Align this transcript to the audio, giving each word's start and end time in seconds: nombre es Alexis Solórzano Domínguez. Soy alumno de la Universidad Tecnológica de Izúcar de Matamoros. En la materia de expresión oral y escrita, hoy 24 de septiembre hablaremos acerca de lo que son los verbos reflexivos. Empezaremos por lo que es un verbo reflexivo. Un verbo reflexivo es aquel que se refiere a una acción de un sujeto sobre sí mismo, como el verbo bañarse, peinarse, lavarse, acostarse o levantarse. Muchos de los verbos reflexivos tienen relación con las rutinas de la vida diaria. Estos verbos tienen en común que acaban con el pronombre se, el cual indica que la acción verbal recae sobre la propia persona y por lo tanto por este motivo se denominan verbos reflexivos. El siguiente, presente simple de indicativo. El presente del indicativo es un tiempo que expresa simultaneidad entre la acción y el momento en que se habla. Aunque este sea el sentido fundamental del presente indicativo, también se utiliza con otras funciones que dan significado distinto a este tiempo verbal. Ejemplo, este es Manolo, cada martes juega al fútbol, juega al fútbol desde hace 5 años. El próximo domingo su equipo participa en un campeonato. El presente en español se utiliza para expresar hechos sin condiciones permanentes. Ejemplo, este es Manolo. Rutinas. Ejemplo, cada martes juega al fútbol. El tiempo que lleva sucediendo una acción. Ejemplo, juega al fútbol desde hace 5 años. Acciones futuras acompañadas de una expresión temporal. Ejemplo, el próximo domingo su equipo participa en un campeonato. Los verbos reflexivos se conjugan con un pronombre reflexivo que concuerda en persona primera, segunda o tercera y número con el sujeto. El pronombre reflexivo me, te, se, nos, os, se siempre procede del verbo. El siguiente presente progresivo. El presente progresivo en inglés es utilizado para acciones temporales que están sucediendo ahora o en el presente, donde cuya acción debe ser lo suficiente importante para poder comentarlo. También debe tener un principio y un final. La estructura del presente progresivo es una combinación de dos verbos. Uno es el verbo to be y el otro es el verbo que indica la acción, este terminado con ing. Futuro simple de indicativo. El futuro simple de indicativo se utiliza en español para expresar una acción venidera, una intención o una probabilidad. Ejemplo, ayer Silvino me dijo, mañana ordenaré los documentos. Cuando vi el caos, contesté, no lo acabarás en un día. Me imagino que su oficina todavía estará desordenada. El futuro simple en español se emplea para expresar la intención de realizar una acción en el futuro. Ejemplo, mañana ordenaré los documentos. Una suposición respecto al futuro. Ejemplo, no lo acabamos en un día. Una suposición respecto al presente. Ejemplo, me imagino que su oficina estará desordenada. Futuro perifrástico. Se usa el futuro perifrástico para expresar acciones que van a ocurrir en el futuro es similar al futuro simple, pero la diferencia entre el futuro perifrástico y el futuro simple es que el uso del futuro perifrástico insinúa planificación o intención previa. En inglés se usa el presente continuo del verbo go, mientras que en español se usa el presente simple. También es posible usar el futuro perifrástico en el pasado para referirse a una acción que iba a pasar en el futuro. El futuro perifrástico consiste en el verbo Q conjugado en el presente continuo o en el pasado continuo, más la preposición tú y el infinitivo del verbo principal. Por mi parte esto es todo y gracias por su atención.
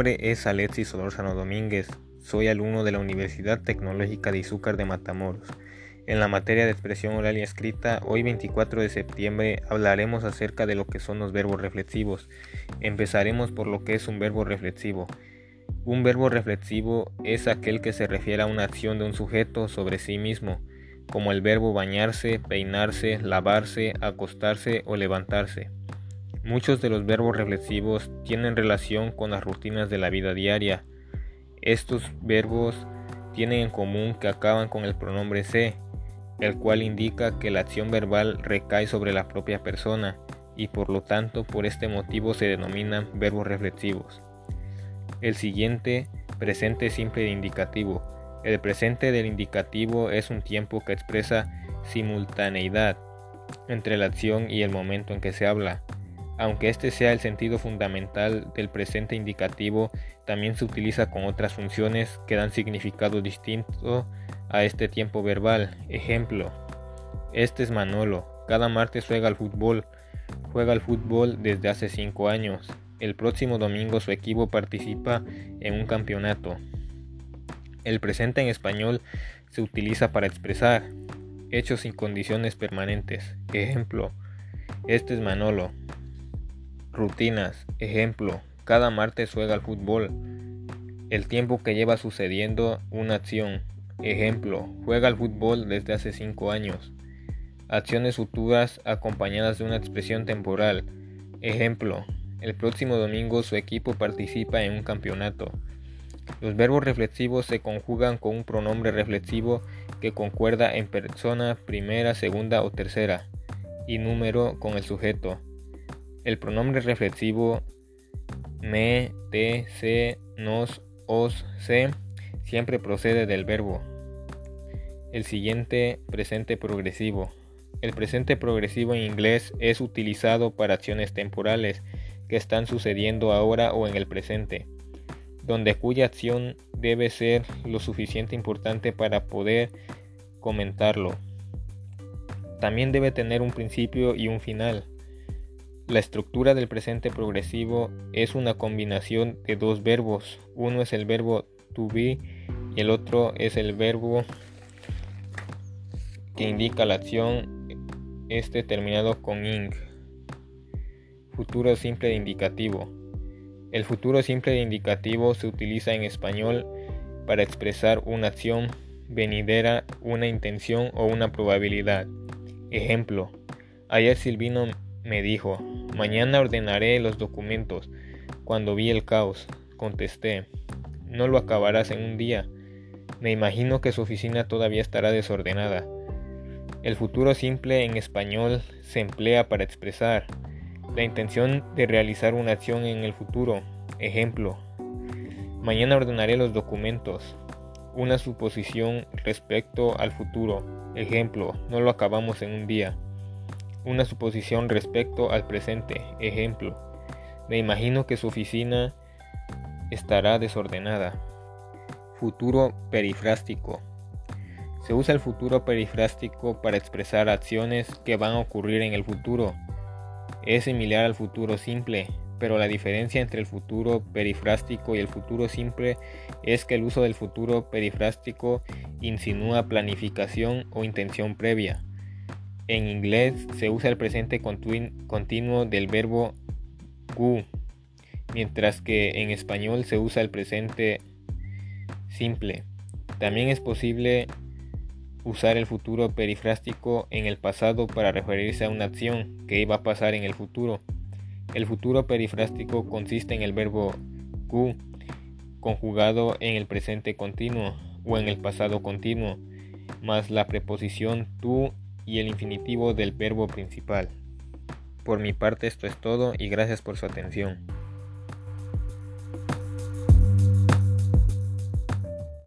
nombre 0.00 0.30
es 0.30 0.46
Alexis 0.46 0.88
Solórzano 0.88 1.34
Domínguez. 1.34 1.86
Soy 2.20 2.48
alumno 2.48 2.84
de 2.84 2.92
la 2.92 3.00
Universidad 3.00 3.60
Tecnológica 3.60 4.32
de 4.32 4.38
Izúcar 4.38 4.78
de 4.78 4.86
Matamoros. 4.86 5.46
En 6.06 6.20
la 6.20 6.26
materia 6.26 6.64
de 6.64 6.70
expresión 6.70 7.16
oral 7.16 7.36
y 7.36 7.42
escrita, 7.42 8.00
hoy 8.06 8.22
24 8.22 8.80
de 8.80 8.88
septiembre 8.88 9.62
hablaremos 9.68 10.24
acerca 10.24 10.64
de 10.64 10.74
lo 10.74 10.86
que 10.86 11.00
son 11.00 11.18
los 11.18 11.32
verbos 11.32 11.60
reflexivos. 11.60 12.30
Empezaremos 12.80 13.52
por 13.52 13.66
lo 13.66 13.84
que 13.84 13.92
es 13.92 14.08
un 14.08 14.18
verbo 14.18 14.42
reflexivo. 14.42 15.06
Un 15.84 16.02
verbo 16.02 16.30
reflexivo 16.30 17.12
es 17.22 17.46
aquel 17.46 17.82
que 17.82 17.92
se 17.92 18.06
refiere 18.06 18.42
a 18.42 18.46
una 18.46 18.64
acción 18.64 18.98
de 18.98 19.04
un 19.04 19.12
sujeto 19.12 19.68
sobre 19.68 19.98
sí 19.98 20.16
mismo, 20.16 20.62
como 21.12 21.30
el 21.30 21.42
verbo 21.42 21.74
bañarse, 21.74 22.38
peinarse, 22.40 23.18
lavarse, 23.18 23.92
acostarse 24.00 24.80
o 24.86 24.96
levantarse. 24.96 25.68
Muchos 26.42 26.80
de 26.80 26.88
los 26.88 27.04
verbos 27.04 27.36
reflexivos 27.36 28.10
tienen 28.24 28.56
relación 28.56 29.12
con 29.12 29.30
las 29.30 29.44
rutinas 29.44 29.90
de 29.90 29.98
la 29.98 30.08
vida 30.08 30.32
diaria. 30.32 30.84
Estos 31.60 32.02
verbos 32.22 32.86
tienen 33.34 33.60
en 33.60 33.70
común 33.70 34.14
que 34.14 34.28
acaban 34.28 34.68
con 34.68 34.86
el 34.86 34.94
pronombre 34.94 35.44
se, 35.44 35.74
el 36.40 36.56
cual 36.56 36.82
indica 36.82 37.38
que 37.38 37.50
la 37.50 37.60
acción 37.60 37.90
verbal 37.90 38.38
recae 38.42 38.86
sobre 38.86 39.12
la 39.12 39.28
propia 39.28 39.62
persona 39.62 40.16
y 40.56 40.68
por 40.68 40.88
lo 40.88 41.02
tanto 41.02 41.44
por 41.44 41.66
este 41.66 41.88
motivo 41.88 42.32
se 42.32 42.46
denominan 42.46 43.06
verbos 43.14 43.46
reflexivos. 43.46 44.22
El 45.20 45.34
siguiente, 45.34 46.08
presente 46.38 46.88
simple 46.88 47.24
de 47.24 47.30
indicativo. 47.30 48.02
El 48.44 48.58
presente 48.60 49.12
del 49.12 49.26
indicativo 49.26 50.10
es 50.10 50.30
un 50.30 50.40
tiempo 50.40 50.82
que 50.82 50.94
expresa 50.94 51.52
simultaneidad 51.82 52.96
entre 53.68 53.98
la 53.98 54.06
acción 54.06 54.50
y 54.50 54.62
el 54.62 54.70
momento 54.70 55.12
en 55.12 55.20
que 55.20 55.32
se 55.32 55.46
habla. 55.46 55.82
Aunque 56.40 56.70
este 56.70 56.90
sea 56.90 57.12
el 57.12 57.20
sentido 57.20 57.58
fundamental 57.58 58.50
del 58.54 58.70
presente 58.70 59.14
indicativo, 59.14 59.90
también 60.24 60.54
se 60.54 60.64
utiliza 60.64 61.10
con 61.10 61.24
otras 61.26 61.52
funciones 61.52 62.18
que 62.26 62.34
dan 62.34 62.50
significado 62.50 63.20
distinto 63.20 64.06
a 64.48 64.64
este 64.64 64.88
tiempo 64.88 65.22
verbal. 65.22 65.76
Ejemplo, 65.90 66.50
este 67.34 67.62
es 67.62 67.70
Manolo, 67.70 68.26
cada 68.48 68.70
martes 68.70 69.04
juega 69.04 69.28
al 69.28 69.36
fútbol, 69.36 69.84
juega 70.50 70.72
al 70.72 70.80
fútbol 70.80 71.42
desde 71.42 71.68
hace 71.68 71.90
5 71.90 72.30
años. 72.30 72.72
El 73.00 73.14
próximo 73.16 73.58
domingo 73.58 74.00
su 74.00 74.10
equipo 74.10 74.48
participa 74.48 75.22
en 75.60 75.74
un 75.74 75.84
campeonato. 75.84 76.56
El 77.84 78.00
presente 78.00 78.40
en 78.40 78.48
español 78.48 79.02
se 79.50 79.60
utiliza 79.60 80.10
para 80.10 80.26
expresar 80.26 80.84
hechos 81.50 81.80
sin 81.80 81.92
condiciones 81.92 82.56
permanentes. 82.56 83.36
Ejemplo, 83.52 84.12
este 84.86 85.12
es 85.12 85.20
Manolo. 85.20 85.72
Rutinas. 86.92 87.66
Ejemplo, 87.78 88.40
cada 88.64 88.90
martes 88.90 89.32
juega 89.32 89.54
al 89.54 89.60
fútbol. 89.60 90.10
El 91.08 91.28
tiempo 91.28 91.62
que 91.62 91.74
lleva 91.74 91.96
sucediendo 91.96 92.80
una 92.90 93.14
acción. 93.14 93.62
Ejemplo, 94.02 94.68
juega 94.84 95.08
al 95.08 95.16
fútbol 95.16 95.68
desde 95.68 95.92
hace 95.92 96.12
5 96.12 96.50
años. 96.50 96.92
Acciones 97.68 98.16
futuras 98.16 98.80
acompañadas 98.84 99.58
de 99.58 99.64
una 99.64 99.76
expresión 99.76 100.24
temporal. 100.24 100.84
Ejemplo, 101.40 102.04
el 102.40 102.54
próximo 102.54 102.96
domingo 102.96 103.42
su 103.44 103.54
equipo 103.54 103.94
participa 103.94 104.62
en 104.64 104.72
un 104.72 104.82
campeonato. 104.82 105.52
Los 106.40 106.56
verbos 106.56 106.84
reflexivos 106.84 107.46
se 107.46 107.60
conjugan 107.60 108.18
con 108.18 108.36
un 108.36 108.44
pronombre 108.44 108.90
reflexivo 108.90 109.62
que 110.00 110.12
concuerda 110.12 110.74
en 110.74 110.86
persona 110.86 111.56
primera, 111.66 112.14
segunda 112.14 112.62
o 112.62 112.70
tercera 112.70 113.26
y 113.86 113.98
número 113.98 114.58
con 114.58 114.76
el 114.76 114.82
sujeto. 114.82 115.38
El 116.24 116.38
pronombre 116.38 116.80
reflexivo 116.80 117.62
me, 118.60 119.12
te, 119.30 119.66
se, 119.78 120.18
nos, 120.36 120.82
os, 121.06 121.46
se 121.58 121.90
siempre 122.44 122.78
procede 122.78 123.26
del 123.26 123.44
verbo. 123.44 123.80
El 125.12 125.24
siguiente 125.24 125.98
presente 126.10 126.56
progresivo. 126.56 127.32
El 127.80 127.92
presente 127.94 128.36
progresivo 128.36 128.94
en 128.94 129.02
inglés 129.02 129.54
es 129.58 129.80
utilizado 129.80 130.50
para 130.50 130.74
acciones 130.74 131.14
temporales 131.14 131.82
que 132.28 132.36
están 132.36 132.66
sucediendo 132.66 133.32
ahora 133.32 133.72
o 133.72 133.88
en 133.88 133.96
el 133.96 134.06
presente, 134.06 134.66
donde 135.42 135.74
cuya 135.74 136.04
acción 136.04 136.56
debe 136.76 137.08
ser 137.08 137.42
lo 137.64 137.80
suficiente 137.80 138.34
importante 138.34 138.92
para 138.92 139.24
poder 139.24 139.70
comentarlo. 140.38 141.16
También 142.60 142.92
debe 142.92 143.10
tener 143.10 143.40
un 143.40 143.50
principio 143.50 144.14
y 144.14 144.28
un 144.28 144.40
final. 144.40 144.84
La 145.90 145.98
estructura 145.98 146.54
del 146.54 146.68
presente 146.68 147.10
progresivo 147.10 147.90
es 148.12 148.36
una 148.36 148.54
combinación 148.54 149.38
de 149.44 149.56
dos 149.56 149.82
verbos. 149.82 150.38
Uno 150.54 150.82
es 150.82 150.92
el 150.92 151.04
verbo 151.04 151.46
to 151.74 151.88
be 151.88 152.16
y 152.76 152.80
el 152.80 152.90
otro 152.90 153.34
es 153.36 153.56
el 153.56 153.74
verbo 153.74 154.24
que 156.36 156.48
indica 156.48 156.84
la 156.84 156.94
acción, 156.94 157.88
este 158.28 158.62
terminado 158.62 159.20
con 159.20 159.44
ing. 159.44 159.72
Futuro 161.32 161.74
simple 161.74 162.10
de 162.10 162.14
indicativo. 162.14 162.88
El 163.72 163.84
futuro 163.84 164.22
simple 164.22 164.52
de 164.52 164.60
indicativo 164.60 165.34
se 165.34 165.48
utiliza 165.48 165.92
en 165.92 166.04
español 166.04 166.66
para 167.26 167.42
expresar 167.42 168.00
una 168.06 168.28
acción 168.28 168.68
venidera, 169.08 169.82
una 170.00 170.28
intención 170.28 170.92
o 170.94 171.06
una 171.06 171.32
probabilidad. 171.32 172.06
Ejemplo, 172.70 173.32
ayer 173.88 174.16
Silvino 174.16 174.68
me 175.04 175.22
dijo, 175.22 175.58
mañana 175.96 176.40
ordenaré 176.40 176.98
los 177.00 177.18
documentos. 177.18 177.88
Cuando 178.44 178.74
vi 178.74 178.90
el 178.90 179.04
caos, 179.04 179.46
contesté, 179.76 180.46
no 181.06 181.26
lo 181.28 181.38
acabarás 181.38 181.90
en 181.90 182.02
un 182.02 182.16
día. 182.16 182.46
Me 183.20 183.30
imagino 183.30 183.80
que 183.80 183.92
su 183.92 184.02
oficina 184.02 184.48
todavía 184.48 184.80
estará 184.80 185.10
desordenada. 185.12 185.84
El 186.82 186.96
futuro 186.96 187.34
simple 187.34 187.84
en 187.84 187.96
español 187.96 188.62
se 188.82 189.00
emplea 189.00 189.48
para 189.48 189.64
expresar 189.64 190.26
la 190.96 191.02
intención 191.02 191.64
de 191.76 191.86
realizar 191.86 192.34
una 192.34 192.52
acción 192.52 192.84
en 192.84 193.04
el 193.04 193.12
futuro. 193.12 193.62
Ejemplo, 193.98 194.58
mañana 195.62 195.96
ordenaré 195.96 196.36
los 196.36 196.52
documentos. 196.52 197.36
Una 197.94 198.18
suposición 198.18 199.06
respecto 199.24 199.98
al 199.98 200.12
futuro. 200.12 200.92
Ejemplo, 200.94 201.54
no 201.68 201.80
lo 201.80 201.90
acabamos 201.90 202.40
en 202.42 202.52
un 202.52 202.66
día. 202.66 202.96
Una 203.84 204.04
suposición 204.04 204.68
respecto 204.68 205.32
al 205.32 205.46
presente. 205.46 206.02
Ejemplo, 206.20 206.76
me 207.48 207.58
imagino 207.58 208.06
que 208.06 208.16
su 208.16 208.26
oficina 208.26 208.94
estará 209.90 210.38
desordenada. 210.38 211.14
Futuro 212.18 212.74
perifrástico. 212.90 213.80
Se 214.86 214.94
usa 214.94 215.14
el 215.14 215.20
futuro 215.20 215.64
perifrástico 215.64 216.62
para 216.62 216.76
expresar 216.76 217.28
acciones 217.28 217.88
que 218.04 218.16
van 218.16 218.32
a 218.32 218.38
ocurrir 218.40 218.82
en 218.82 218.94
el 218.94 219.04
futuro 219.04 219.54
es 220.42 220.64
similar 220.64 221.04
al 221.04 221.14
futuro 221.14 221.58
simple, 221.58 222.08
pero 222.38 222.58
la 222.58 222.66
diferencia 222.66 223.20
entre 223.20 223.40
el 223.40 223.46
futuro 223.46 224.02
perifrástico 224.12 224.96
y 224.96 224.98
el 224.98 225.08
futuro 225.08 225.48
simple 225.48 225.98
es 226.42 226.64
que 226.64 226.76
el 226.76 226.82
uso 226.82 227.02
del 227.02 227.14
futuro 227.14 227.70
perifrástico 227.70 228.62
insinúa 229.00 229.68
planificación 229.68 230.66
o 230.70 230.84
intención 230.84 231.36
previa. 231.36 231.84
En 232.70 232.86
inglés 232.86 233.48
se 233.58 233.68
usa 233.68 233.90
el 233.90 233.96
presente 233.96 234.40
continuo 234.40 235.64
del 235.64 235.88
verbo 235.88 236.34
go, 237.16 237.42
mientras 238.32 238.80
que 238.80 239.22
en 239.22 239.30
español 239.30 239.84
se 239.84 239.98
usa 239.98 240.22
el 240.22 240.30
presente 240.30 241.00
simple. 242.08 242.62
También 243.18 243.48
es 243.48 243.58
posible 243.58 244.28
usar 245.24 245.56
el 245.56 245.66
futuro 245.66 246.14
perifrástico 246.14 247.08
en 247.10 247.26
el 247.26 247.38
pasado 247.38 247.88
para 247.88 248.12
referirse 248.12 248.66
a 248.66 248.70
una 248.70 248.84
acción 248.84 249.44
que 249.48 249.60
iba 249.60 249.74
a 249.74 249.82
pasar 249.82 250.14
en 250.14 250.22
el 250.22 250.34
futuro. 250.34 250.80
El 251.54 251.66
futuro 251.66 252.06
perifrástico 252.06 252.88
consiste 252.88 253.34
en 253.34 253.42
el 253.42 253.52
verbo 253.52 253.96
Q 254.46 254.76
conjugado 255.58 256.36
en 256.38 256.54
el 256.54 256.66
presente 256.66 257.16
continuo 257.16 257.74
o 258.04 258.16
en 258.16 258.28
el 258.28 258.36
pasado 258.36 258.80
continuo, 258.80 259.38
más 260.02 260.30
la 260.30 260.46
preposición 260.46 261.26
tú 261.40 261.72
y 262.06 262.18
el 262.18 262.28
infinitivo 262.28 262.94
del 262.94 263.12
verbo 263.12 263.46
principal. 263.46 264.08
Por 265.04 265.18
mi 265.18 265.32
parte 265.32 265.66
esto 265.66 265.86
es 265.86 265.96
todo 265.96 266.34
y 266.38 266.48
gracias 266.48 266.82
por 266.82 266.96
su 266.96 267.06
atención. 267.06 267.58